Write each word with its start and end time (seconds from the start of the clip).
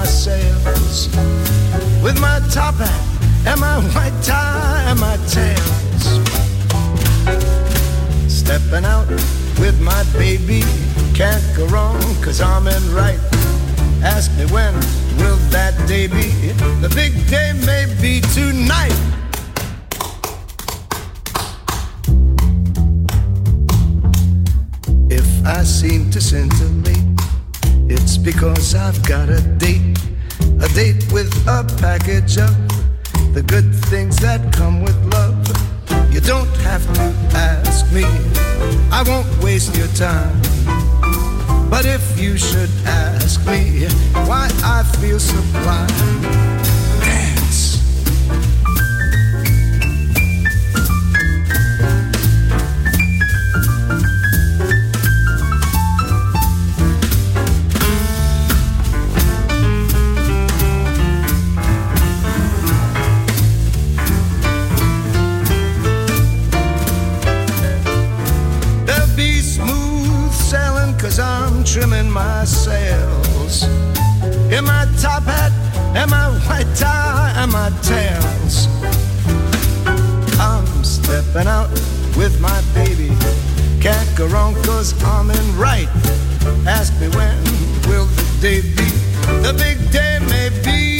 My 0.00 0.06
sails 0.06 1.08
with 2.02 2.18
my 2.22 2.40
top 2.50 2.74
hat 2.76 3.02
and 3.46 3.60
my 3.60 3.76
white 3.92 4.16
tie 4.22 4.82
and 4.88 4.98
my 4.98 5.16
tails. 5.28 6.04
Stepping 8.26 8.86
out 8.86 9.08
with 9.62 9.78
my 9.82 10.02
baby, 10.14 10.62
can't 11.12 11.44
go 11.54 11.66
wrong, 11.66 12.00
cause 12.24 12.40
I'm 12.40 12.66
in 12.66 12.84
right. 12.94 13.20
Ask 14.02 14.30
me 14.38 14.46
when 14.46 14.72
will 15.20 15.40
that 15.56 15.74
day 15.86 16.06
be? 16.06 16.28
The 16.80 16.90
big 16.94 17.12
day 17.28 17.52
may 17.66 17.84
be 18.00 18.22
tonight. 18.38 19.00
If 25.10 25.28
I 25.46 25.62
seem 25.64 26.10
to 26.12 26.20
scintillate, 26.22 27.10
it's 27.92 28.16
because 28.16 28.74
I've 28.74 29.02
got 29.06 29.28
a 29.28 29.40
date. 29.58 29.89
A 30.62 30.68
date 30.74 31.10
with 31.10 31.32
a 31.46 31.64
package 31.78 32.36
of 32.38 32.54
the 33.32 33.42
good 33.42 33.74
things 33.86 34.16
that 34.18 34.52
come 34.52 34.82
with 34.82 34.96
love. 35.12 35.34
You 36.12 36.20
don't 36.20 36.54
have 36.58 36.84
to 36.94 37.02
ask 37.34 37.90
me, 37.92 38.04
I 38.92 39.02
won't 39.06 39.26
waste 39.42 39.74
your 39.76 39.88
time. 39.88 40.40
But 41.70 41.86
if 41.86 42.20
you 42.20 42.36
should 42.36 42.70
ask 42.84 43.40
me 43.46 43.86
why 44.28 44.50
I 44.62 44.82
feel 45.00 45.18
sublime, 45.18 45.88
trimming 71.72 72.10
my 72.10 72.44
sails. 72.44 73.62
In 74.50 74.64
my 74.64 74.88
top 74.98 75.22
hat 75.22 75.52
and 75.94 76.10
my 76.10 76.26
white 76.46 76.66
tie 76.74 77.32
and 77.36 77.52
my 77.52 77.70
tails. 77.82 78.66
I'm 80.40 80.66
stepping 80.82 81.46
out 81.46 81.70
with 82.16 82.40
my 82.40 82.60
baby. 82.74 83.10
Can't 83.80 84.10
go 84.16 84.26
wrong 84.26 84.54
cause 84.64 85.00
I'm 85.04 85.30
in 85.30 85.56
right. 85.56 85.88
Ask 86.66 86.92
me 87.00 87.06
when 87.10 87.38
will 87.86 88.06
the 88.06 88.38
day 88.40 88.60
be? 88.62 88.90
The 89.46 89.54
big 89.56 89.78
day 89.92 90.18
may 90.28 90.48
be 90.64 90.99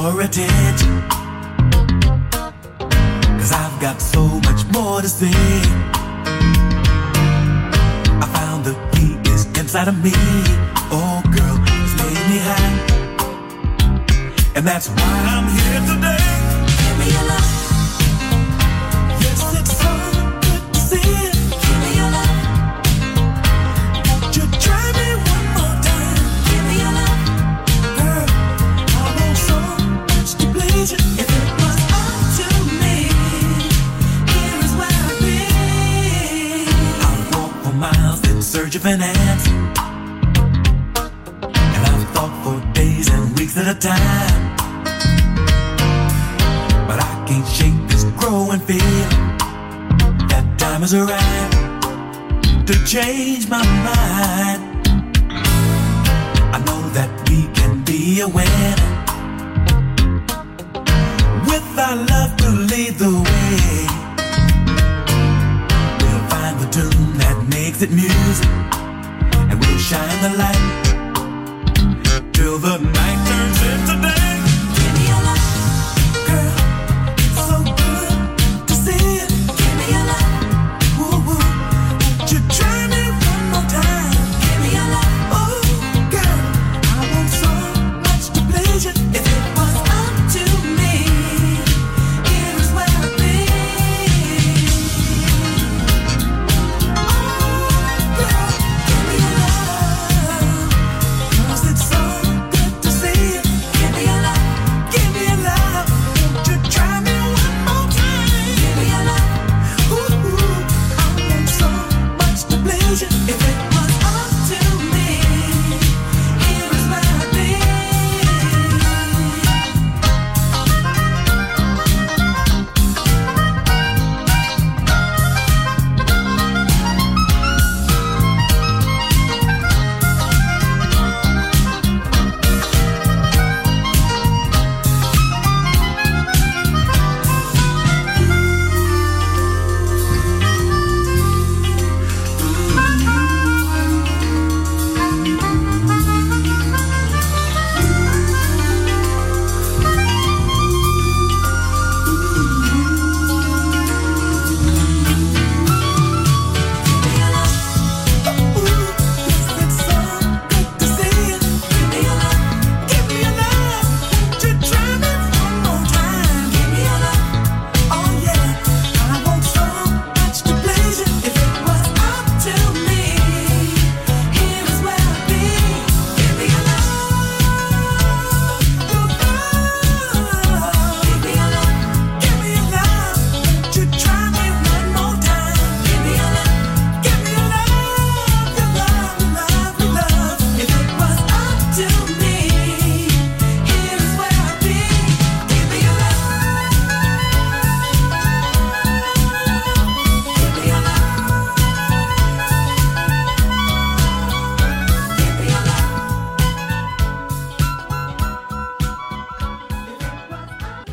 sure 0.00 0.22
I 0.22 0.26
did. 0.26 0.78
Cause 3.38 3.52
I've 3.52 3.80
got 3.80 4.00
so 4.00 4.22
much 4.46 4.64
more 4.72 5.00
to 5.02 5.08
say. 5.08 5.30
I 8.22 8.26
found 8.34 8.64
the 8.64 8.74
key 8.92 9.18
is 9.30 9.46
inside 9.58 9.88
of 9.88 10.02
me. 10.02 10.12
Oh, 10.92 11.22
girl, 11.36 11.56
it's 11.82 11.94
made 12.00 12.24
me 12.30 12.38
high. 12.48 12.76
And 14.56 14.66
that's 14.66 14.88
why 14.88 15.12
I'm 15.34 15.46
here 15.56 15.80
today. 15.94 16.29
And 38.82 39.02
I've 41.84 42.08
thought 42.14 42.32
for 42.42 42.72
days 42.72 43.10
and 43.10 43.38
weeks 43.38 43.56
at 43.58 43.76
a 43.76 43.78
time. 43.78 44.56
But 46.88 46.98
I 46.98 47.24
can't 47.28 47.46
shake 47.46 47.88
this 47.88 48.04
growing 48.18 48.60
fear. 48.60 48.78
that 50.30 50.54
time 50.56 50.82
is 50.82 50.94
arrived 50.94 52.66
to 52.66 52.74
change 52.86 53.50
my 53.50 53.62
mind. 53.84 54.69